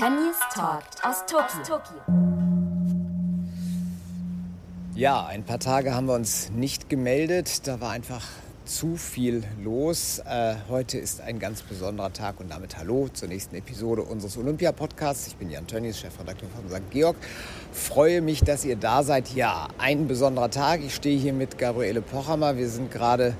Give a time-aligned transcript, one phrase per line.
[0.00, 2.00] Tönnies Talk aus Tokio.
[4.94, 7.66] Ja, ein paar Tage haben wir uns nicht gemeldet.
[7.68, 8.26] Da war einfach
[8.64, 10.20] zu viel los.
[10.20, 15.26] Äh, heute ist ein ganz besonderer Tag und damit hallo zur nächsten Episode unseres Olympia-Podcasts.
[15.26, 16.90] Ich bin Jan Tönnies, Chefredakteur von St.
[16.90, 17.16] Georg.
[17.70, 19.34] Freue mich, dass ihr da seid.
[19.34, 20.80] Ja, ein besonderer Tag.
[20.82, 22.56] Ich stehe hier mit Gabriele Pochhammer.
[22.56, 23.34] Wir sind gerade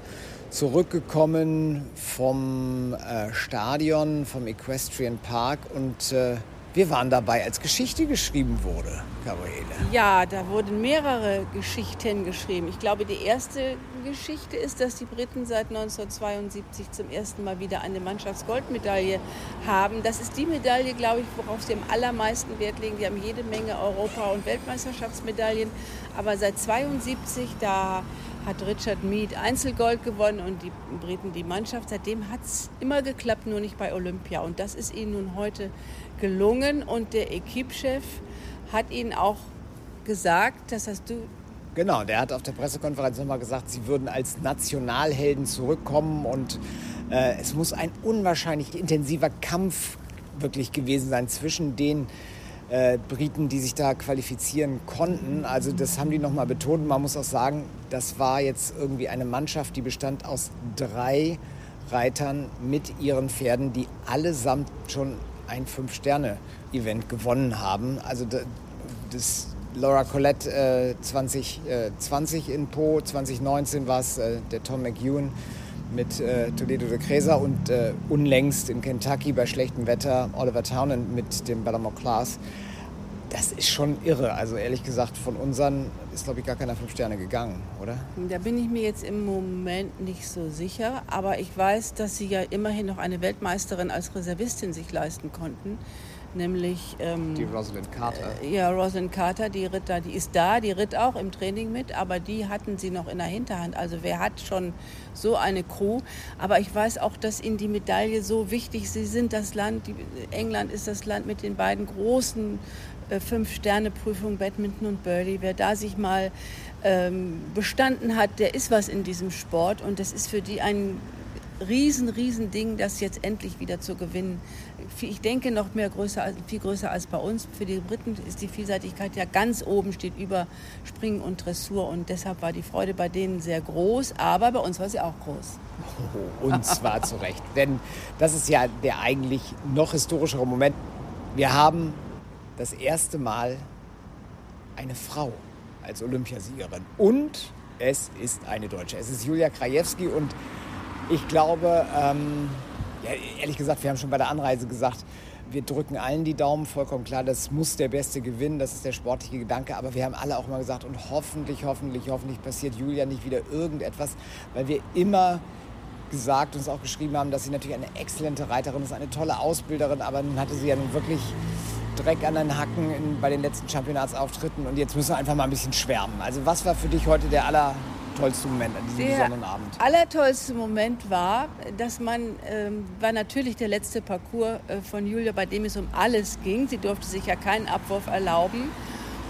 [0.50, 6.36] zurückgekommen vom äh, Stadion, vom Equestrian Park und äh,
[6.72, 9.66] wir waren dabei, als Geschichte geschrieben wurde, Gabriele.
[9.90, 12.68] Ja, da wurden mehrere Geschichten geschrieben.
[12.68, 17.80] Ich glaube, die erste Geschichte ist, dass die Briten seit 1972 zum ersten Mal wieder
[17.80, 19.18] eine Mannschaftsgoldmedaille
[19.66, 20.02] haben.
[20.04, 22.96] Das ist die Medaille, glaube ich, worauf sie am allermeisten Wert legen.
[23.00, 25.70] Die haben jede Menge Europa- und Weltmeisterschaftsmedaillen.
[26.16, 28.04] Aber seit 1972, da
[28.46, 31.90] hat Richard Mead Einzelgold gewonnen und die Briten die Mannschaft.
[31.90, 34.40] Seitdem hat es immer geklappt, nur nicht bei Olympia.
[34.40, 35.70] Und das ist ihnen nun heute
[36.20, 36.82] gelungen.
[36.82, 38.04] Und der Equipchef
[38.72, 39.38] hat ihnen auch
[40.04, 41.26] gesagt, das hast du
[41.76, 46.58] Genau, der hat auf der Pressekonferenz nochmal gesagt, sie würden als Nationalhelden zurückkommen und
[47.10, 49.96] äh, es muss ein unwahrscheinlich intensiver Kampf
[50.40, 52.08] wirklich gewesen sein zwischen den
[52.70, 55.44] äh, Briten, die sich da qualifizieren konnten.
[55.44, 56.86] Also das haben die nochmal betont.
[56.86, 61.38] Man muss auch sagen, das war jetzt irgendwie eine Mannschaft, die bestand aus drei
[61.90, 65.16] Reitern mit ihren Pferden, die allesamt schon
[65.48, 67.98] ein Fünf-Sterne-Event gewonnen haben.
[67.98, 68.24] Also
[69.10, 75.30] das Laura Collette äh, 2020 äh, in Po, 2019 war es äh, der Tom McEwen
[75.94, 81.14] mit äh, Toledo de Cresa und äh, unlängst in Kentucky bei schlechtem Wetter Oliver Townend
[81.14, 82.38] mit dem Ballamore Class.
[83.30, 84.34] Das ist schon irre.
[84.34, 87.96] Also ehrlich gesagt, von unseren ist, glaube ich, gar keiner fünf Sterne gegangen, oder?
[88.28, 91.02] Da bin ich mir jetzt im Moment nicht so sicher.
[91.06, 95.78] Aber ich weiß, dass sie ja immerhin noch eine Weltmeisterin als Reservistin sich leisten konnten
[96.34, 98.30] nämlich ähm, die Rosalind Carter.
[98.42, 101.72] Äh, ja, Rosalind Carter, die ritt da, die ist da, die ritt auch im Training
[101.72, 103.76] mit, aber die hatten sie noch in der Hinterhand.
[103.76, 104.72] Also wer hat schon
[105.14, 106.00] so eine Crew?
[106.38, 108.84] Aber ich weiß auch, dass ihnen die Medaille so wichtig.
[108.84, 108.94] ist.
[108.94, 109.94] Sie sind das Land, die,
[110.30, 112.58] England ist das Land mit den beiden großen
[113.10, 115.38] äh, Fünf-Sterne-Prüfungen Badminton und Birdie.
[115.40, 116.30] Wer da sich mal
[116.82, 120.96] ähm, bestanden hat, der ist was in diesem Sport und das ist für die ein
[121.68, 124.40] riesen, riesen Ding, das jetzt endlich wieder zu gewinnen.
[125.00, 127.48] Ich denke noch mehr größer, viel größer als bei uns.
[127.56, 130.46] Für die Briten ist die Vielseitigkeit ja ganz oben, steht über
[130.84, 134.78] Springen und Dressur und deshalb war die Freude bei denen sehr groß, aber bei uns
[134.78, 135.58] war sie auch groß.
[136.42, 137.80] Oh, und zwar zu Recht, denn
[138.18, 139.42] das ist ja der eigentlich
[139.74, 140.74] noch historischere Moment.
[141.34, 141.94] Wir haben
[142.58, 143.56] das erste Mal
[144.76, 145.32] eine Frau
[145.82, 148.98] als Olympiasiegerin und es ist eine Deutsche.
[148.98, 150.34] Es ist Julia Krajewski und
[151.08, 152.50] ich glaube, ähm,
[153.02, 155.04] ja, ehrlich gesagt, wir haben schon bei der Anreise gesagt,
[155.50, 158.92] wir drücken allen die Daumen, vollkommen klar, das muss der Beste gewinnen, das ist der
[158.92, 163.06] sportliche Gedanke, aber wir haben alle auch mal gesagt, und hoffentlich, hoffentlich, hoffentlich passiert Julia
[163.06, 164.16] nicht wieder irgendetwas,
[164.54, 165.40] weil wir immer
[166.10, 170.02] gesagt und auch geschrieben haben, dass sie natürlich eine exzellente Reiterin ist, eine tolle Ausbilderin,
[170.02, 171.20] aber nun hatte sie ja nun wirklich
[171.96, 174.66] Dreck an den Hacken in, bei den letzten Championatsauftritten.
[174.66, 176.20] Und jetzt müssen wir einfach mal ein bisschen schwärmen.
[176.20, 177.74] Also was war für dich heute der aller
[178.20, 179.80] tollste Moment an diesem der besonderen Abend?
[179.80, 185.46] allertollste Moment war, dass man, ähm, war natürlich der letzte Parcours äh, von Julia, bei
[185.46, 186.68] dem es um alles ging.
[186.68, 188.70] Sie durfte sich ja keinen Abwurf erlauben.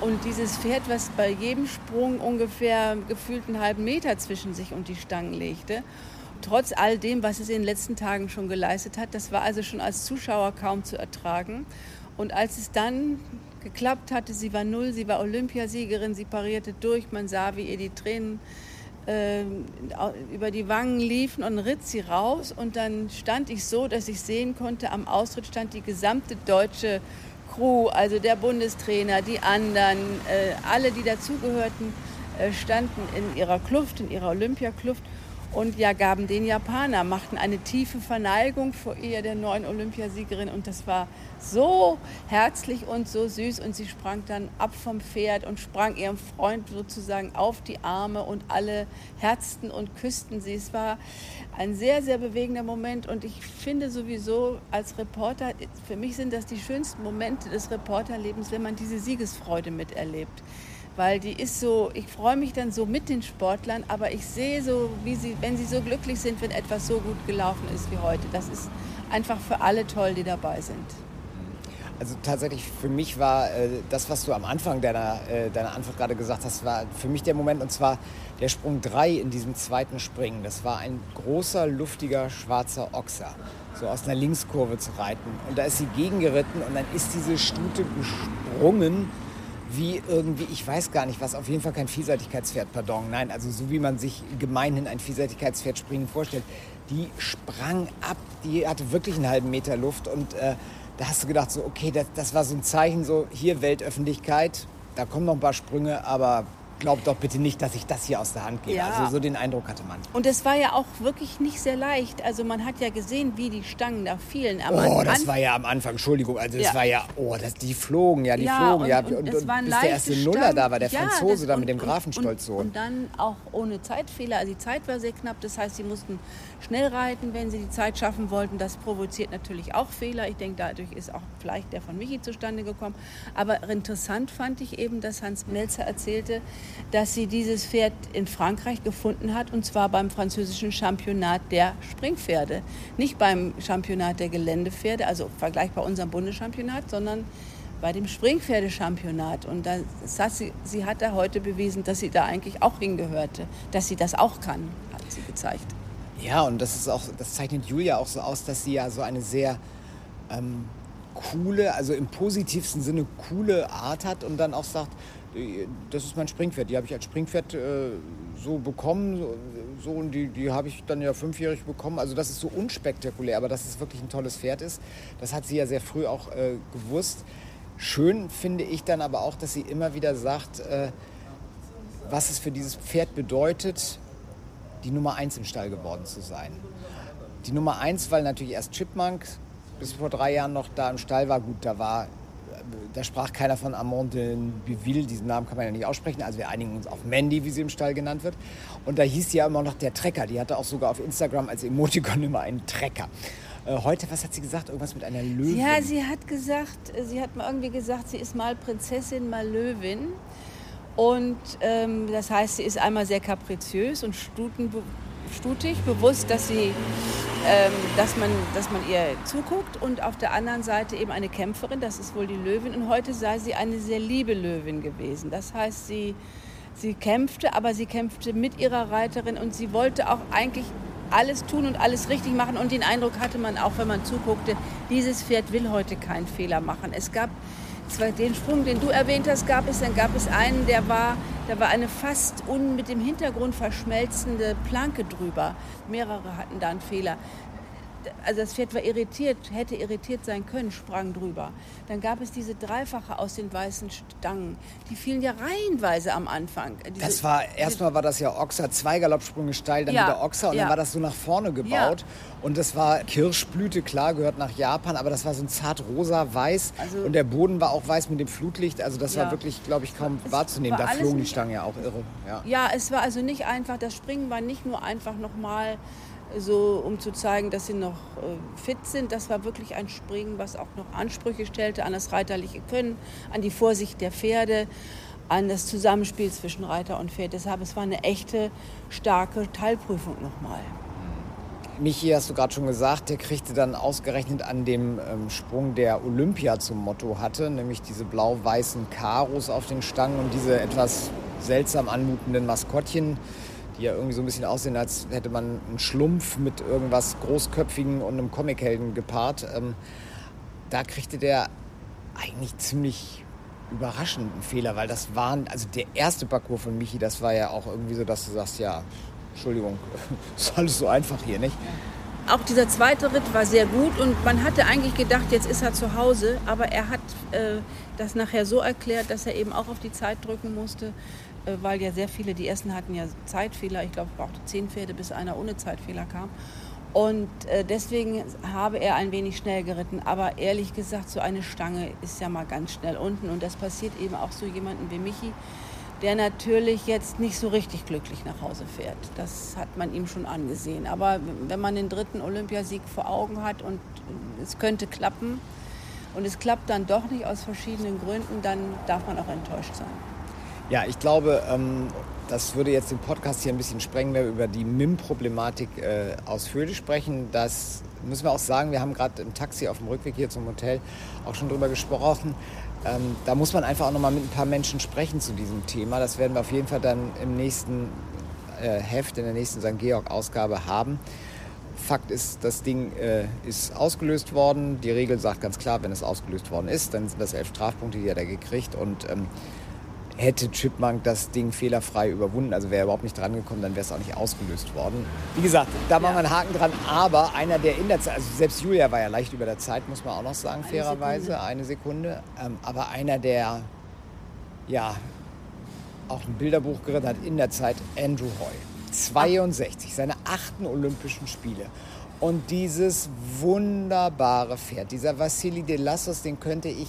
[0.00, 4.88] Und dieses Pferd, was bei jedem Sprung ungefähr gefühlt einen halben Meter zwischen sich und
[4.88, 5.82] die Stangen legte,
[6.40, 9.62] trotz all dem, was es in den letzten Tagen schon geleistet hat, das war also
[9.62, 11.66] schon als Zuschauer kaum zu ertragen.
[12.16, 13.20] Und als es dann
[13.62, 17.76] geklappt hatte, sie war null, sie war Olympiasiegerin, sie parierte durch, man sah, wie ihr
[17.76, 18.40] die Tränen
[19.06, 19.42] äh,
[20.32, 22.52] über die Wangen liefen und ritt sie raus.
[22.56, 27.00] Und dann stand ich so, dass ich sehen konnte, am Austritt stand die gesamte deutsche
[27.54, 31.92] Crew, also der Bundestrainer, die anderen, äh, alle, die dazugehörten,
[32.38, 35.02] äh, standen in ihrer Kluft, in ihrer Olympiakluft
[35.52, 40.48] und ja, gaben den Japaner, machten eine tiefe Verneigung vor ihr, der neuen Olympiasiegerin.
[40.48, 41.08] Und das war
[41.40, 41.98] so
[42.28, 43.58] herzlich und so süß.
[43.58, 48.22] Und sie sprang dann ab vom Pferd und sprang ihrem Freund sozusagen auf die Arme
[48.22, 48.86] und alle
[49.18, 50.54] herzten und küssten sie.
[50.54, 50.98] Es war
[51.58, 53.08] ein sehr, sehr bewegender Moment.
[53.08, 55.52] Und ich finde sowieso als Reporter,
[55.88, 60.42] für mich sind das die schönsten Momente des Reporterlebens, wenn man diese Siegesfreude miterlebt
[61.00, 64.62] weil die ist so, ich freue mich dann so mit den Sportlern, aber ich sehe
[64.62, 67.96] so, wie sie, wenn sie so glücklich sind, wenn etwas so gut gelaufen ist wie
[67.96, 68.20] heute.
[68.32, 68.68] Das ist
[69.10, 70.84] einfach für alle toll, die dabei sind.
[71.98, 75.96] Also tatsächlich für mich war äh, das, was du am Anfang deiner, äh, deiner Antwort
[75.96, 77.96] gerade gesagt hast, war für mich der Moment und zwar
[78.38, 80.42] der Sprung 3 in diesem zweiten Springen.
[80.42, 83.34] Das war ein großer, luftiger, schwarzer Ochser.
[83.72, 85.30] so aus einer Linkskurve zu reiten.
[85.48, 89.08] Und da ist sie gegengeritten und dann ist diese Stute gesprungen
[89.72, 93.10] wie irgendwie, ich weiß gar nicht was, auf jeden Fall kein Vielseitigkeitspferd, pardon.
[93.10, 96.42] Nein, also so wie man sich gemeinhin ein Vielseitigkeitspferd springen vorstellt.
[96.90, 100.54] Die sprang ab, die hatte wirklich einen halben Meter Luft und äh,
[100.96, 104.66] da hast du gedacht, so, okay, das, das war so ein Zeichen, so hier Weltöffentlichkeit,
[104.96, 106.44] da kommen noch ein paar Sprünge, aber
[106.80, 108.78] glaubt doch bitte nicht, dass ich das hier aus der Hand gebe.
[108.78, 108.90] Ja.
[108.90, 109.98] Also so den Eindruck hatte man.
[110.12, 112.24] Und es war ja auch wirklich nicht sehr leicht.
[112.24, 114.60] Also man hat ja gesehen, wie die Stangen da fielen.
[114.68, 116.74] oh, das war ja am Anfang, Entschuldigung, also es ja.
[116.74, 118.82] war ja, oh, das, die flogen, ja, die ja, flogen.
[118.82, 120.24] Und, ja, und, und, und bis der erste Stangen.
[120.24, 122.66] Nuller da war, der Franzose da mit dem Grafenstolzsohn.
[122.66, 124.38] Und, dann auch ohne Zeitfehler.
[124.38, 126.18] Also die Zeit war sehr knapp, das heißt, sie mussten
[126.60, 128.58] schnell reiten, wenn sie die Zeit schaffen wollten.
[128.58, 130.28] Das provoziert natürlich auch Fehler.
[130.28, 132.94] Ich denke, dadurch ist auch vielleicht der von Michi zustande gekommen.
[133.34, 136.40] Aber interessant fand ich eben, dass Hans Melzer erzählte,
[136.90, 142.62] dass sie dieses Pferd in Frankreich gefunden hat, und zwar beim französischen Championat der Springpferde.
[142.96, 147.24] Nicht beim Championat der Geländepferde, also vergleichbar unserem Bundeschampionat, sondern
[147.80, 149.46] bei dem Springpferdechampionat.
[149.46, 153.46] Und das hat sie, sie hat da heute bewiesen, dass sie da eigentlich auch hingehörte,
[153.70, 155.66] dass sie das auch kann, hat sie gezeigt.
[156.20, 159.00] Ja, und das ist auch, das zeichnet Julia auch so aus, dass sie ja so
[159.00, 159.58] eine sehr
[160.30, 160.66] ähm,
[161.14, 164.90] coole, also im positivsten Sinne coole Art hat und dann auch sagt,
[165.90, 166.70] das ist mein Springpferd.
[166.70, 167.90] Die habe ich als Springpferd äh,
[168.36, 169.18] so bekommen.
[169.18, 169.36] So,
[169.82, 171.98] so, und die, die habe ich dann ja fünfjährig bekommen.
[171.98, 174.80] Also das ist so unspektakulär, aber dass es wirklich ein tolles Pferd ist,
[175.20, 177.24] das hat sie ja sehr früh auch äh, gewusst.
[177.76, 180.90] Schön finde ich dann aber auch, dass sie immer wieder sagt, äh,
[182.10, 183.98] was es für dieses Pferd bedeutet,
[184.84, 186.52] die Nummer eins im Stall geworden zu sein.
[187.46, 189.26] Die Nummer eins, weil natürlich erst Chipmunk
[189.78, 191.40] bis vor drei Jahren noch da im Stall war.
[191.40, 192.08] Gut, da war
[192.92, 196.22] da sprach keiner von Amand de Biville, diesen Namen kann man ja nicht aussprechen.
[196.22, 198.34] Also wir einigen uns auf Mandy, wie sie im Stall genannt wird.
[198.86, 200.26] Und da hieß sie ja immer noch der Trecker.
[200.26, 203.08] Die hatte auch sogar auf Instagram als Emoticon immer einen Trecker.
[203.66, 204.68] Äh, heute, was hat sie gesagt?
[204.68, 205.58] Irgendwas mit einer Löwin?
[205.58, 210.08] Ja, sie hat gesagt, sie hat mal irgendwie gesagt, sie ist mal Prinzessin, mal Löwin.
[210.96, 214.82] Und ähm, das heißt, sie ist einmal sehr kapriziös und stutenbe
[215.34, 216.72] stutig, bewusst, dass, sie,
[217.46, 221.80] ähm, dass, man, dass man ihr zuguckt und auf der anderen Seite eben eine Kämpferin,
[221.80, 222.74] das ist wohl die Löwin.
[222.74, 225.30] Und heute sei sie eine sehr liebe Löwin gewesen.
[225.30, 226.14] Das heißt, sie,
[226.74, 230.66] sie kämpfte, aber sie kämpfte mit ihrer Reiterin und sie wollte auch eigentlich
[231.10, 232.56] alles tun und alles richtig machen.
[232.56, 234.56] Und den Eindruck hatte man auch, wenn man zuguckte,
[234.88, 236.92] dieses Pferd will heute keinen Fehler machen.
[236.92, 237.30] Es gab
[237.90, 241.16] zwar den Sprung, den du erwähnt hast, gab es, dann gab es einen, der war,
[241.48, 245.54] da war eine fast un, mit dem Hintergrund verschmelzende Planke drüber.
[245.88, 247.16] Mehrere hatten da einen Fehler
[248.24, 251.52] also das Pferd war irritiert, hätte irritiert sein können, sprang drüber.
[251.88, 254.56] Dann gab es diese Dreifache aus den weißen Stangen.
[254.88, 256.76] Die fielen ja reihenweise am Anfang.
[256.94, 260.50] Diese, das war, erstmal war das ja Ochser, zwei Galoppsprünge steil, dann ja, wieder Ochser
[260.50, 260.62] und ja.
[260.62, 262.00] dann war das so nach vorne gebaut.
[262.00, 262.06] Ja.
[262.42, 266.32] Und das war Kirschblüte, klar, gehört nach Japan, aber das war so ein zart rosa,
[266.32, 268.80] weiß also, und der Boden war auch weiß mit dem Flutlicht.
[268.80, 270.78] Also das war wirklich, glaube ich, kaum es wahrzunehmen.
[270.78, 272.02] Da flogen die Stangen ja auch irre.
[272.46, 272.70] Ja.
[272.74, 275.76] es war also nicht einfach, das Springen war nicht nur einfach nochmal
[276.38, 279.12] so um zu zeigen, dass sie noch äh, fit sind.
[279.12, 282.96] Das war wirklich ein Springen, was auch noch Ansprüche stellte an das reiterliche Können,
[283.32, 284.66] an die Vorsicht der Pferde,
[285.28, 287.32] an das Zusammenspiel zwischen Reiter und Pferd.
[287.32, 288.50] Deshalb es war eine echte
[288.88, 290.60] starke Teilprüfung nochmal.
[291.78, 296.04] Michi, hast du gerade schon gesagt, der kriegte dann ausgerechnet an dem ähm, Sprung, der
[296.04, 301.88] Olympia zum Motto hatte, nämlich diese blau-weißen Karos auf den Stangen und diese etwas seltsam
[301.88, 303.16] anmutenden Maskottchen
[303.80, 308.02] die ja irgendwie so ein bisschen aussehen, als hätte man einen Schlumpf mit irgendwas Großköpfigen
[308.02, 309.46] und einem Comichelden gepaart.
[309.56, 309.74] Ähm,
[310.68, 311.48] da kriegte der
[312.14, 313.24] eigentlich ziemlich
[313.70, 317.66] überraschenden Fehler, weil das waren, also der erste Parcours von Michi, das war ja auch
[317.66, 318.82] irgendwie so, dass du sagst, ja,
[319.32, 319.78] Entschuldigung,
[320.36, 321.56] ist alles so einfach hier, nicht?
[322.28, 325.72] Auch dieser zweite Ritt war sehr gut und man hatte eigentlich gedacht, jetzt ist er
[325.72, 327.00] zu Hause, aber er hat
[327.32, 327.56] äh,
[327.96, 330.92] das nachher so erklärt, dass er eben auch auf die Zeit drücken musste,
[331.62, 333.84] weil ja sehr viele, die ersten hatten ja Zeitfehler.
[333.84, 336.28] Ich glaube, es brauchte zehn Pferde, bis einer ohne Zeitfehler kam.
[336.92, 340.00] Und äh, deswegen habe er ein wenig schnell geritten.
[340.04, 343.30] Aber ehrlich gesagt, so eine Stange ist ja mal ganz schnell unten.
[343.30, 345.32] Und das passiert eben auch so jemanden wie Michi,
[346.02, 348.96] der natürlich jetzt nicht so richtig glücklich nach Hause fährt.
[349.16, 350.86] Das hat man ihm schon angesehen.
[350.86, 353.78] Aber wenn man den dritten Olympiasieg vor Augen hat und
[354.42, 355.40] es könnte klappen
[356.16, 359.86] und es klappt dann doch nicht aus verschiedenen Gründen, dann darf man auch enttäuscht sein.
[360.70, 361.88] Ja, ich glaube, ähm,
[362.28, 366.14] das würde jetzt den Podcast hier ein bisschen sprengen, wenn wir über die MIM-Problematik äh,
[366.26, 367.28] ausführlich sprechen.
[367.32, 370.46] Das müssen wir auch sagen, wir haben gerade im Taxi auf dem Rückweg hier zum
[370.46, 370.80] Hotel
[371.26, 372.36] auch schon drüber gesprochen.
[372.84, 375.66] Ähm, da muss man einfach auch noch mal mit ein paar Menschen sprechen zu diesem
[375.66, 375.98] Thema.
[375.98, 377.88] Das werden wir auf jeden Fall dann im nächsten
[378.62, 379.76] äh, Heft, in der nächsten St.
[379.76, 381.00] Georg-Ausgabe haben.
[381.74, 384.80] Fakt ist, das Ding äh, ist ausgelöst worden.
[384.82, 387.98] Die Regel sagt ganz klar, wenn es ausgelöst worden ist, dann sind das elf Strafpunkte,
[387.98, 388.76] die hat er gekriegt.
[388.76, 389.26] Und ähm,
[390.20, 393.80] hätte Chipmunk das Ding fehlerfrei überwunden, also wäre er überhaupt nicht dran gekommen, dann wäre
[393.80, 395.06] es auch nicht ausgelöst worden.
[395.34, 398.26] Wie gesagt, da machen wir einen Haken dran, aber einer, der in der Zeit, also
[398.36, 401.26] selbst Julia war ja leicht über der Zeit, muss man auch noch sagen, eine fairerweise,
[401.26, 401.42] Sekunde.
[401.42, 403.62] eine Sekunde, ähm, aber einer, der
[404.68, 404.94] ja
[406.08, 408.52] auch ein Bilderbuch geritten hat in der Zeit, Andrew Hoy.
[408.92, 411.66] 62, seine achten Olympischen Spiele.
[412.18, 413.08] Und dieses
[413.40, 416.88] wunderbare Pferd, dieser Vassili de Lassos, den könnte ich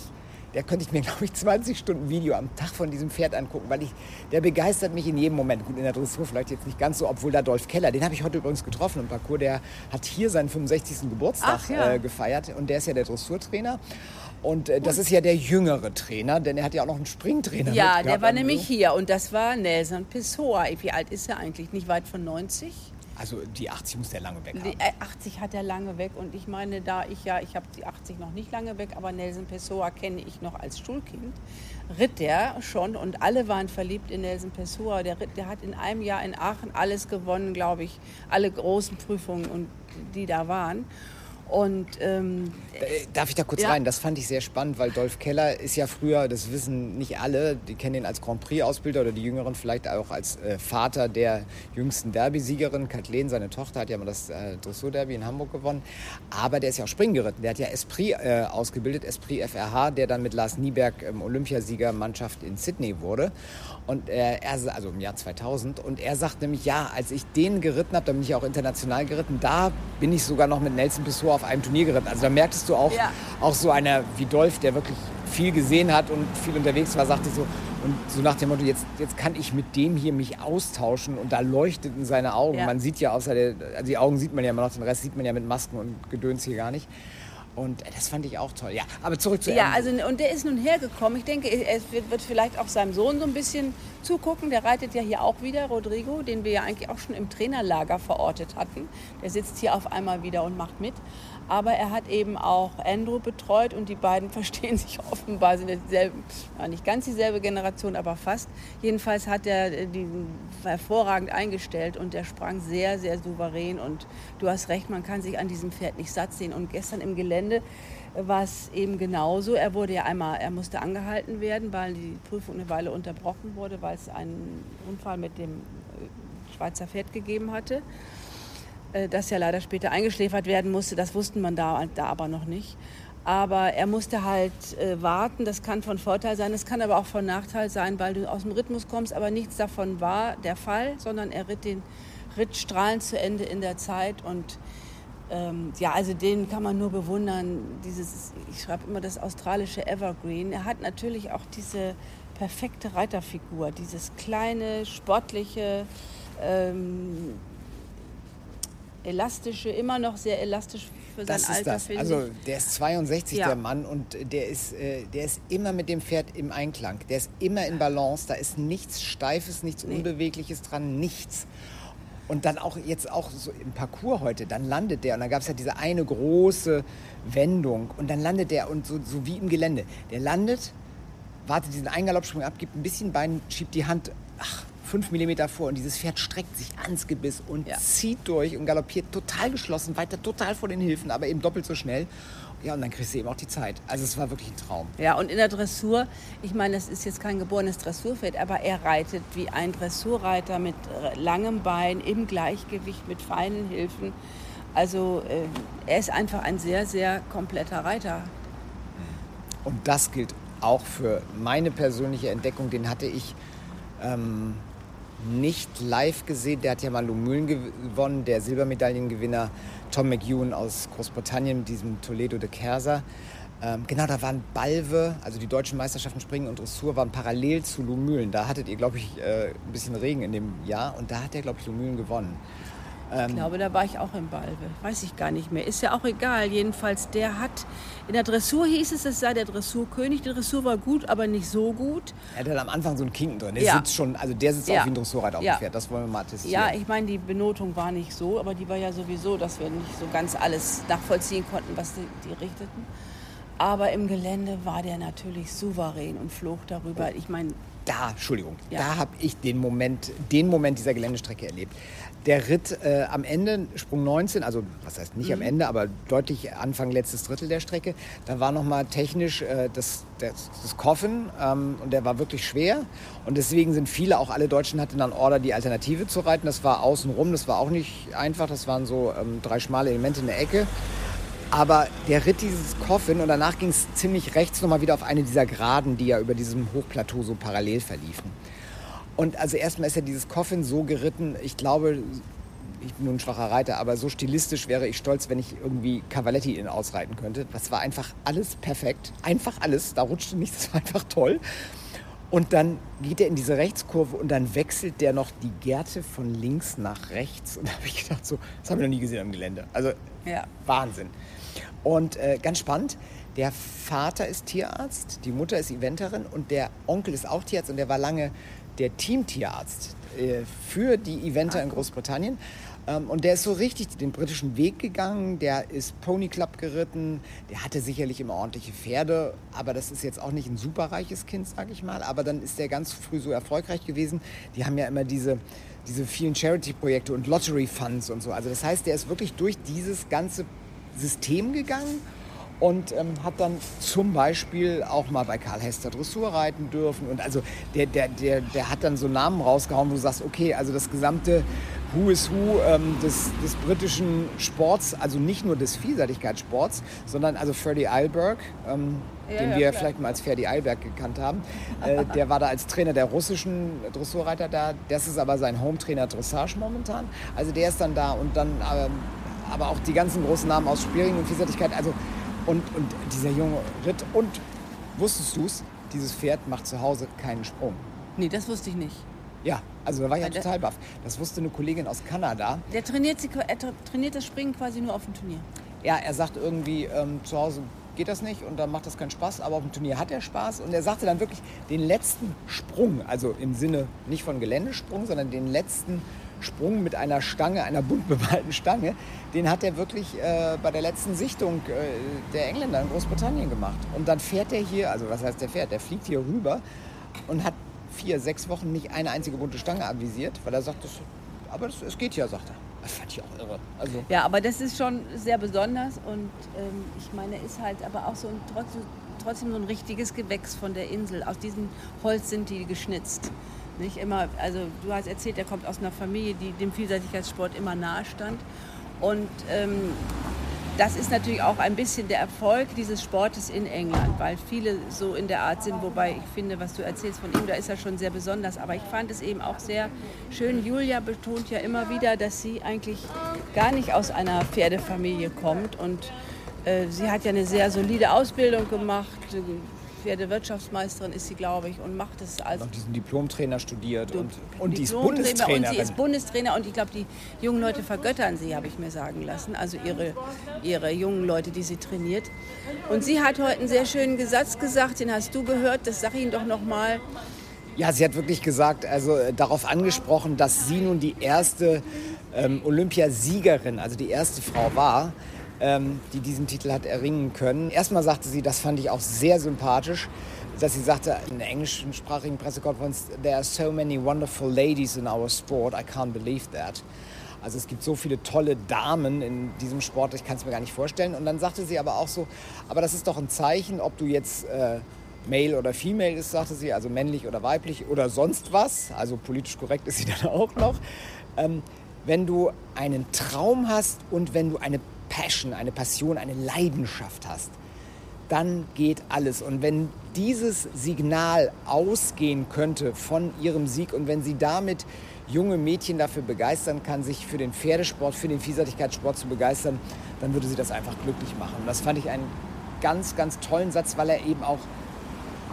[0.54, 3.70] der könnte ich mir, glaube ich, 20 Stunden Video am Tag von diesem Pferd angucken,
[3.70, 3.90] weil ich,
[4.32, 5.66] der begeistert mich in jedem Moment.
[5.66, 8.14] Gut, in der Dressur vielleicht jetzt nicht ganz so, obwohl da Dolph Keller, den habe
[8.14, 11.10] ich heute übrigens getroffen im Parcours, der hat hier seinen 65.
[11.10, 11.94] Geburtstag ja.
[11.94, 13.80] äh, gefeiert und der ist ja der Dressurtrainer.
[14.44, 17.06] Und äh, das ist ja der jüngere Trainer, denn er hat ja auch noch einen
[17.06, 17.74] Springtrainer.
[17.74, 20.66] Ja, der war nämlich hier und das war Nelson Pessoa.
[20.82, 21.72] Wie alt ist er eigentlich?
[21.74, 22.74] Nicht weit von 90?
[23.22, 24.72] Also die 80 muss der lange weg haben.
[24.72, 27.68] Die 80 äh, hat er lange weg und ich meine, da ich ja, ich habe
[27.78, 31.36] die 80 noch nicht lange weg, aber Nelson Pessoa kenne ich noch als Schulkind,
[32.00, 35.04] ritt der schon und alle waren verliebt in Nelson Pessoa.
[35.04, 39.46] Der, der hat in einem Jahr in Aachen alles gewonnen, glaube ich, alle großen Prüfungen
[39.46, 39.68] und
[40.16, 40.86] die da waren.
[41.52, 43.70] Und, ähm, äh, Darf ich da kurz ja.
[43.70, 43.84] rein?
[43.84, 47.58] Das fand ich sehr spannend, weil Dolph Keller ist ja früher, das wissen nicht alle,
[47.58, 51.44] die kennen ihn als Grand Prix-Ausbilder oder die Jüngeren vielleicht auch als äh, Vater der
[51.76, 52.88] jüngsten Derby-Siegerin.
[52.88, 55.82] Kathleen, seine Tochter, hat ja mal das äh, Dressur-Derby in Hamburg gewonnen.
[56.30, 57.42] Aber der ist ja auch Springen geritten.
[57.42, 62.44] Der hat ja Esprit äh, ausgebildet, Esprit FRH, der dann mit Lars Nieberg ähm, Olympiasiegermannschaft
[62.44, 63.34] in Sydney wurde.
[63.88, 65.82] Und äh, er, also im Jahr 2000.
[65.82, 69.06] Und er sagt nämlich, ja, als ich den geritten habe, da bin ich auch international
[69.06, 72.08] geritten, da bin ich sogar noch mit Nelson Pessoa auf einem Turnier geritten.
[72.08, 73.12] Also da merktest du auch, ja.
[73.40, 77.30] auch so einer wie Dolph, der wirklich viel gesehen hat und viel unterwegs war, sagte
[77.30, 77.48] so,
[77.84, 81.32] und so nach dem Motto, jetzt, jetzt kann ich mit dem hier mich austauschen und
[81.32, 82.60] da leuchteten seine Augen.
[82.60, 82.66] Ja.
[82.66, 85.02] Man sieht ja außer der, also die Augen sieht man ja immer noch, den Rest
[85.02, 86.88] sieht man ja mit Masken und Gedöns hier gar nicht.
[87.56, 88.72] Und das fand ich auch toll.
[88.72, 91.18] Ja, aber zurück zu Ja, also und der ist nun hergekommen.
[91.18, 94.50] Ich denke, es wird, wird, vielleicht auch seinem Sohn so ein bisschen zugucken.
[94.50, 98.00] Der reitet ja hier auch wieder, Rodrigo, den wir ja eigentlich auch schon im Trainerlager
[98.00, 98.88] verortet hatten.
[99.22, 100.94] Der sitzt hier auf einmal wieder und macht mit.
[101.50, 106.16] Aber er hat eben auch Andrew betreut und die beiden verstehen sich offenbar, sind dieselbe,
[106.58, 108.48] ja, nicht ganz dieselbe Generation, aber fast.
[108.82, 110.08] Jedenfalls hat er die
[110.64, 113.80] hervorragend eingestellt und der sprang sehr, sehr souverän.
[113.80, 114.08] Und
[114.40, 116.54] du hast recht, man kann sich an diesem Pferd nicht satt sehen.
[116.54, 117.41] Und gestern im Gelände
[118.16, 119.54] war es eben genauso.
[119.54, 123.82] Er wurde ja einmal, er musste angehalten werden, weil die Prüfung eine Weile unterbrochen wurde,
[123.82, 127.82] weil es einen Unfall mit dem äh, Schweizer Pferd gegeben hatte.
[128.94, 130.96] Äh, das ja leider später eingeschläfert werden musste.
[130.96, 132.78] Das wussten man da, da aber noch nicht.
[133.24, 135.46] Aber er musste halt äh, warten.
[135.46, 138.42] Das kann von Vorteil sein, es kann aber auch von Nachteil sein, weil du aus
[138.42, 139.14] dem Rhythmus kommst.
[139.14, 141.84] Aber nichts davon war der Fall, sondern er ritt den
[142.38, 144.24] Ritt strahlend zu Ende in der Zeit.
[144.26, 144.58] Und
[145.32, 147.80] ähm, ja, also den kann man nur bewundern.
[147.86, 150.52] Dieses, ich schreibe immer das australische Evergreen.
[150.52, 151.96] Er hat natürlich auch diese
[152.36, 155.86] perfekte Reiterfigur, dieses kleine, sportliche.
[156.42, 157.36] Ähm,
[159.04, 163.48] elastische, immer noch sehr elastisch für sein das Alter, finde Also der ist 62, ja.
[163.48, 167.00] der Mann, und der ist, äh, der ist immer mit dem Pferd im Einklang.
[167.10, 169.96] Der ist immer in Balance, da ist nichts Steifes, nichts nee.
[169.96, 171.48] Unbewegliches dran, nichts.
[172.32, 175.42] Und dann auch jetzt auch so im Parcours heute, dann landet der und dann gab
[175.42, 176.86] es ja diese eine große
[177.26, 179.84] Wendung und dann landet der und so, so wie im Gelände.
[180.12, 180.72] Der landet,
[181.46, 185.68] wartet diesen Eingaloppsprung ab, gibt ein bisschen Bein, schiebt die Hand, ach, fünf Millimeter vor
[185.68, 187.78] und dieses Pferd streckt sich ans Gebiss und ja.
[187.78, 191.76] zieht durch und galoppiert total geschlossen, weiter total vor den Hilfen, aber eben doppelt so
[191.76, 192.08] schnell.
[192.64, 193.76] Ja, und dann kriegst du eben auch die Zeit.
[193.88, 194.88] Also es war wirklich ein Traum.
[194.98, 196.08] Ja, und in der Dressur,
[196.42, 200.76] ich meine, das ist jetzt kein geborenes Dressurpferd, aber er reitet wie ein Dressurreiter mit
[201.16, 204.14] langem Bein, im Gleichgewicht, mit feinen Hilfen.
[204.74, 205.46] Also äh,
[205.90, 208.22] er ist einfach ein sehr, sehr kompletter Reiter.
[209.64, 212.70] Und das gilt auch für meine persönliche Entdeckung.
[212.70, 213.36] Den hatte ich
[214.02, 214.56] ähm,
[215.30, 216.62] nicht live gesehen.
[216.62, 219.50] Der hat ja mal Lumülen gewonnen, der Silbermedaillengewinner
[219.92, 223.04] Tom McEwen aus Großbritannien mit diesem Toledo de Kerser.
[223.64, 227.84] Ähm, genau, da waren Balve, also die deutschen Meisterschaften Springen und Dressur waren parallel zu
[227.84, 228.32] Lumülen.
[228.32, 231.36] Da hattet ihr, glaube ich, äh, ein bisschen Regen in dem Jahr und da hat
[231.36, 232.36] er, glaube ich, Lumülen gewonnen.
[233.12, 234.56] Ähm, ich glaube, da war ich auch im Balve.
[234.82, 235.68] Weiß ich gar nicht mehr.
[235.68, 236.48] Ist ja auch egal.
[236.48, 237.52] Jedenfalls, der hat.
[238.08, 240.22] In der Dressur hieß es, es sei der Dressurkönig.
[240.22, 242.14] Die Dressur war gut, aber nicht so gut.
[242.36, 243.56] Er hat am Anfang so einen Kinken drin.
[243.56, 243.76] Der ja.
[243.78, 244.82] sitzt schon, also der sitzt ja.
[244.82, 245.56] auch wie ein Dressurreiter auf ja.
[245.56, 245.76] dem Pferd.
[245.76, 246.50] Das wollen wir mal testen.
[246.52, 249.70] Ja, ich meine, die Benotung war nicht so, aber die war ja sowieso, dass wir
[249.70, 252.86] nicht so ganz alles nachvollziehen konnten, was die, die richteten.
[253.58, 257.14] Aber im Gelände war der natürlich souverän und flog darüber.
[257.14, 257.50] Ich meine,
[257.92, 258.80] da, Entschuldigung, Ja.
[258.80, 261.76] da habe ich den Moment, den Moment dieser Geländestrecke erlebt.
[262.26, 266.54] Der Ritt äh, am Ende, Sprung 19, also was heißt nicht am Ende, aber deutlich
[266.54, 267.96] Anfang letztes Drittel der Strecke,
[268.26, 272.82] da war nochmal technisch äh, das, das, das Coffin ähm, und der war wirklich schwer.
[273.26, 276.46] Und deswegen sind viele, auch alle Deutschen hatten dann Order, die Alternative zu reiten.
[276.46, 280.20] Das war außenrum, das war auch nicht einfach, das waren so ähm, drei schmale Elemente
[280.20, 280.68] in der Ecke.
[281.52, 285.24] Aber der Ritt dieses Coffin und danach ging es ziemlich rechts nochmal wieder auf eine
[285.24, 288.32] dieser Geraden, die ja über diesem Hochplateau so parallel verliefen.
[289.18, 292.00] Und also erstmal ist ja dieses Coffin so geritten, ich glaube,
[292.86, 296.04] ich bin nur ein schwacher Reiter, aber so stilistisch wäre ich stolz, wenn ich irgendwie
[296.10, 297.46] Cavaletti in ausreiten könnte.
[297.52, 299.12] Das war einfach alles perfekt.
[299.22, 299.94] Einfach alles.
[299.94, 301.42] Da rutschte nichts, das war einfach toll.
[302.32, 306.34] Und dann geht er in diese Rechtskurve und dann wechselt der noch die Gerte von
[306.34, 307.58] links nach rechts.
[307.58, 309.66] Und da habe ich gedacht, so, das habe ich noch nie gesehen am Gelände.
[309.74, 309.92] Also
[310.26, 310.46] Ja.
[310.66, 311.10] Wahnsinn.
[311.84, 312.98] Und äh, ganz spannend,
[313.38, 317.78] der Vater ist Tierarzt, die Mutter ist Eventerin und der Onkel ist auch Tierarzt und
[317.78, 318.32] der war lange
[318.78, 322.38] der Teamtierarzt äh, für die Eventer in Großbritannien.
[322.88, 327.22] Ähm, und der ist so richtig den britischen Weg gegangen, der ist Pony Club geritten,
[327.50, 331.48] der hatte sicherlich immer ordentliche Pferde, aber das ist jetzt auch nicht ein superreiches Kind,
[331.48, 332.02] sag ich mal.
[332.04, 334.22] Aber dann ist der ganz früh so erfolgreich gewesen.
[334.56, 335.38] Die haben ja immer diese,
[335.88, 338.32] diese vielen Charity-Projekte und Lottery-Funds und so.
[338.32, 340.46] Also das heißt, der ist wirklich durch dieses ganze
[341.02, 342.00] System gegangen
[342.62, 347.10] und ähm, hat dann zum Beispiel auch mal bei Karl Hester Dressur reiten dürfen.
[347.10, 347.42] Und also
[347.74, 350.90] der, der, der, der hat dann so Namen rausgehauen, wo du sagst, okay, also das
[350.92, 351.44] gesamte
[351.94, 357.52] Who is Who ähm, des, des britischen Sports, also nicht nur des Vielseitigkeitssports, sondern also
[357.52, 359.80] Freddie Eilberg, ähm, Ja, den ja, wir klar.
[359.80, 361.42] vielleicht mal als Ferdi Eilberg gekannt haben.
[361.84, 364.74] Äh, der war da als Trainer der russischen Dressurreiter da.
[364.88, 367.10] Das ist aber sein Home-Trainer Dressage momentan.
[367.36, 368.92] Also der ist dann da und dann ähm,
[369.52, 371.72] aber auch die ganzen großen Namen aus Spiering und Vielseitigkeit.
[371.76, 371.94] Also
[372.48, 374.04] und, und dieser junge Ritt.
[374.14, 374.40] Und
[374.98, 375.64] wusstest du es?
[375.94, 377.74] Dieses Pferd macht zu Hause keinen Sprung.
[378.18, 378.96] Nee, das wusste ich nicht.
[379.44, 380.76] Ja, also da war ich ja Weil total baff.
[381.04, 382.60] Das wusste eine Kollegin aus Kanada.
[382.72, 385.40] Der trainiert, sie- er tra- trainiert das Springen quasi nur auf dem Turnier.
[385.84, 387.62] Ja, er sagt irgendwie, ähm, zu Hause
[387.96, 390.22] geht das nicht und dann macht das keinen Spaß, aber auf dem Turnier hat er
[390.22, 390.62] Spaß.
[390.62, 395.30] Und er sagte dann wirklich den letzten Sprung, also im Sinne nicht von Geländesprung, sondern
[395.32, 396.02] den letzten
[396.42, 398.96] Sprung mit einer Stange, einer bunt bemalten Stange,
[399.34, 403.78] den hat er wirklich äh, bei der letzten Sichtung äh, der Engländer in Großbritannien gemacht.
[403.96, 406.62] Und dann fährt er hier, also was heißt der fährt, der fliegt hier rüber
[407.28, 407.54] und hat
[407.92, 410.92] vier, sechs Wochen nicht eine einzige bunte Stange avisiert, weil er sagt, das,
[411.52, 412.56] aber es geht ja, sagt er.
[412.82, 413.60] Das fand ich auch irre.
[413.78, 417.78] Also, Ja, aber das ist schon sehr besonders und ähm, ich meine, er ist halt
[417.86, 418.82] aber auch so ein, trotzdem,
[419.24, 421.22] trotzdem so ein richtiges Gewächs von der Insel.
[421.24, 421.70] Aus diesem
[422.04, 423.32] Holz sind die geschnitzt.
[423.80, 427.76] Nicht immer, also du hast erzählt, er kommt aus einer Familie, die dem Vielseitigkeitssport immer
[427.76, 428.40] nahe stand.
[429.00, 429.92] Und ähm,
[430.78, 435.16] das ist natürlich auch ein bisschen der Erfolg dieses Sportes in England, weil viele so
[435.16, 435.82] in der Art sind.
[435.82, 438.58] Wobei ich finde, was du erzählst von ihm, da ist er schon sehr besonders.
[438.58, 439.90] Aber ich fand es eben auch sehr
[440.32, 440.66] schön.
[440.66, 443.00] Julia betont ja immer wieder, dass sie eigentlich
[443.54, 445.78] gar nicht aus einer Pferdefamilie kommt.
[445.78, 446.12] Und
[446.66, 449.08] äh, sie hat ja eine sehr solide Ausbildung gemacht.
[450.04, 454.78] Pferdewirtschaftsmeisterin ist sie, glaube ich, und macht es als noch diesen Diplomtrainer studiert und, und
[454.78, 455.64] die ist Bundestrainerin.
[455.64, 457.06] Und sie ist Bundestrainer und ich glaube, die
[457.42, 459.56] jungen Leute vergöttern sie, habe ich mir sagen lassen.
[459.56, 460.14] Also ihre,
[460.64, 462.24] ihre jungen Leute, die sie trainiert.
[462.90, 466.18] Und sie hat heute einen sehr schönen Satz gesagt, den hast du gehört, das sage
[466.18, 467.00] ich Ihnen doch nochmal.
[467.78, 471.82] Ja, sie hat wirklich gesagt, also äh, darauf angesprochen, dass sie nun die erste
[472.36, 475.14] ähm, Olympiasiegerin, also die erste Frau war,
[475.62, 477.70] ähm, die diesen Titel hat erringen können.
[477.70, 480.10] Erstmal sagte sie, das fand ich auch sehr sympathisch,
[480.60, 485.30] dass sie sagte in der englischsprachigen Pressekonferenz, there are so many wonderful ladies in our
[485.30, 486.84] sport, I can't believe that.
[487.44, 490.60] Also es gibt so viele tolle Damen in diesem Sport, ich kann es mir gar
[490.60, 491.16] nicht vorstellen.
[491.16, 492.28] Und dann sagte sie aber auch so,
[492.70, 494.80] aber das ist doch ein Zeichen, ob du jetzt äh,
[495.28, 498.92] Male oder Female ist, sagte sie, also männlich oder weiblich oder sonst was.
[498.96, 500.76] Also politisch korrekt ist sie dann auch noch.
[501.38, 501.64] Ähm,
[502.06, 504.80] wenn du einen Traum hast und wenn du eine
[505.12, 507.52] Passion, eine Passion, eine Leidenschaft hast,
[508.30, 509.42] dann geht alles.
[509.42, 514.86] Und wenn dieses Signal ausgehen könnte von ihrem Sieg und wenn sie damit
[515.28, 519.80] junge Mädchen dafür begeistern kann, sich für den Pferdesport, für den Vielseitigkeitssport zu begeistern,
[520.22, 521.56] dann würde sie das einfach glücklich machen.
[521.60, 522.26] Und das fand ich einen
[522.80, 524.60] ganz, ganz tollen Satz, weil er eben auch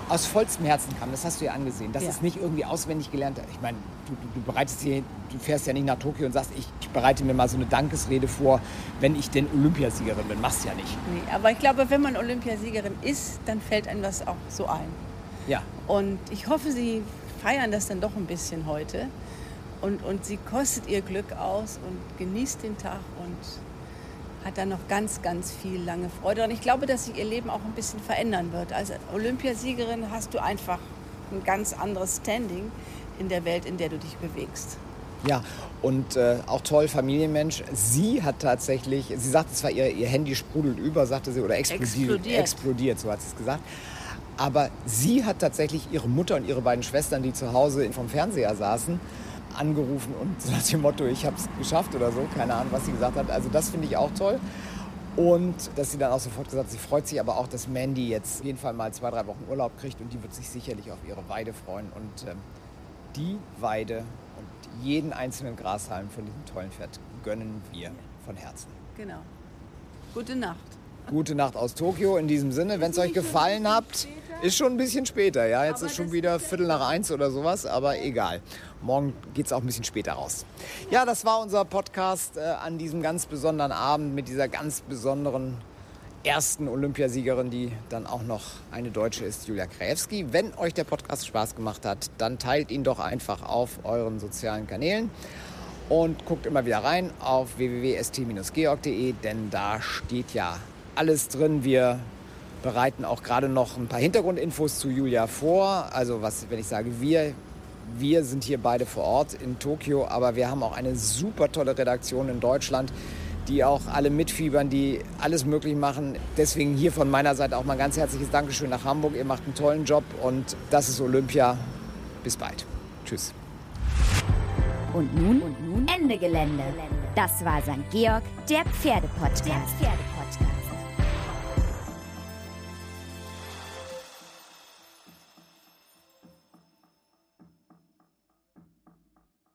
[0.09, 1.11] aus vollstem Herzen kam.
[1.11, 1.93] Das hast du ja angesehen.
[1.93, 2.11] Das Ja.
[2.11, 3.41] ist nicht irgendwie auswendig gelernt.
[3.53, 6.51] Ich meine, du, du, du bereitest hier, du fährst ja nicht nach Tokio und sagst,
[6.57, 8.61] ich, ich bereite mir mal so eine Dankesrede vor,
[9.01, 10.41] wenn ich denn Olympiasiegerin bin.
[10.41, 10.97] Machst ja nicht.
[11.13, 14.87] Nee, aber ich glaube, wenn man Olympiasiegerin ist, dann fällt einem das auch so ein.
[15.47, 15.63] Ja.
[15.87, 17.03] Und ich hoffe, Sie
[17.43, 19.07] feiern das dann doch ein bisschen heute.
[19.81, 23.37] Und, und sie kostet ihr Glück aus und genießt den Tag und
[24.45, 26.45] hat dann noch ganz, ganz viel lange Freude.
[26.45, 28.73] Und ich glaube, dass sich ihr Leben auch ein bisschen verändern wird.
[28.73, 30.79] Als Olympiasiegerin hast du einfach
[31.33, 32.71] ein ganz anderes Standing
[33.19, 34.79] in der Welt, in der du dich bewegst.
[35.27, 35.43] Ja,
[35.83, 37.65] und äh, auch toll, Familienmensch.
[37.73, 41.57] Sie hat tatsächlich, sie sagt, es war ihr, ihr Handy sprudelt über, sagte sie, oder
[41.59, 42.41] explodiert, Explodiert.
[42.41, 43.63] explodiert, so hat sie es gesagt.
[44.37, 48.55] Aber sie hat tatsächlich ihre Mutter und ihre beiden Schwestern, die zu Hause vom Fernseher
[48.55, 49.01] saßen,
[49.59, 52.87] angerufen und so nach dem Motto, ich habe es geschafft oder so, keine Ahnung, was
[52.87, 53.31] sie gesagt hat.
[53.31, 54.39] Also das finde ich auch toll.
[55.17, 58.09] Und dass sie dann auch sofort gesagt hat, sie freut sich aber auch, dass Mandy
[58.09, 60.93] jetzt auf jeden Fall mal zwei, drei Wochen Urlaub kriegt und die wird sich sicherlich
[60.93, 61.87] auf ihre Weide freuen.
[61.93, 62.37] Und ähm,
[63.17, 64.05] die Weide
[64.37, 67.91] und jeden einzelnen Grashalm von diesem tollen Pferd gönnen wir
[68.25, 68.69] von Herzen.
[68.97, 69.19] Genau.
[70.15, 70.57] Gute Nacht.
[71.11, 72.81] Gute Nacht aus Tokio in diesem Sinne.
[72.81, 74.07] Wenn es euch gefallen hat,
[74.43, 75.47] ist schon ein bisschen später.
[75.47, 78.41] Ja, jetzt Aber ist schon wieder Viertel nach eins oder sowas, aber egal.
[78.83, 80.45] Morgen geht es auch ein bisschen später raus.
[80.91, 85.57] Ja, das war unser Podcast äh, an diesem ganz besonderen Abend mit dieser ganz besonderen
[86.25, 90.33] ersten Olympiasiegerin, die dann auch noch eine Deutsche ist, Julia Krajewski.
[90.33, 94.67] Wenn euch der Podcast Spaß gemacht hat, dann teilt ihn doch einfach auf euren sozialen
[94.67, 95.11] Kanälen
[95.89, 100.59] und guckt immer wieder rein auf www.st-georg.de, denn da steht ja
[100.95, 101.65] alles drin.
[101.65, 102.01] Wir
[102.63, 105.89] bereiten auch gerade noch ein paar Hintergrundinfos zu Julia vor.
[105.93, 107.33] Also was, wenn ich sage wir,
[107.97, 111.77] wir sind hier beide vor Ort in Tokio, aber wir haben auch eine super tolle
[111.77, 112.93] Redaktion in Deutschland,
[113.49, 116.17] die auch alle mitfiebern, die alles möglich machen.
[116.37, 119.15] Deswegen hier von meiner Seite auch mal ein ganz herzliches Dankeschön nach Hamburg.
[119.17, 121.57] Ihr macht einen tollen Job und das ist Olympia.
[122.23, 122.67] Bis bald.
[123.05, 123.33] Tschüss.
[124.93, 126.65] Und nun, und nun Ende Gelände.
[127.15, 127.91] Das war St.
[127.91, 129.47] Georg, der Pferdepodcast.
[129.47, 130.18] Der Pferdepodcast.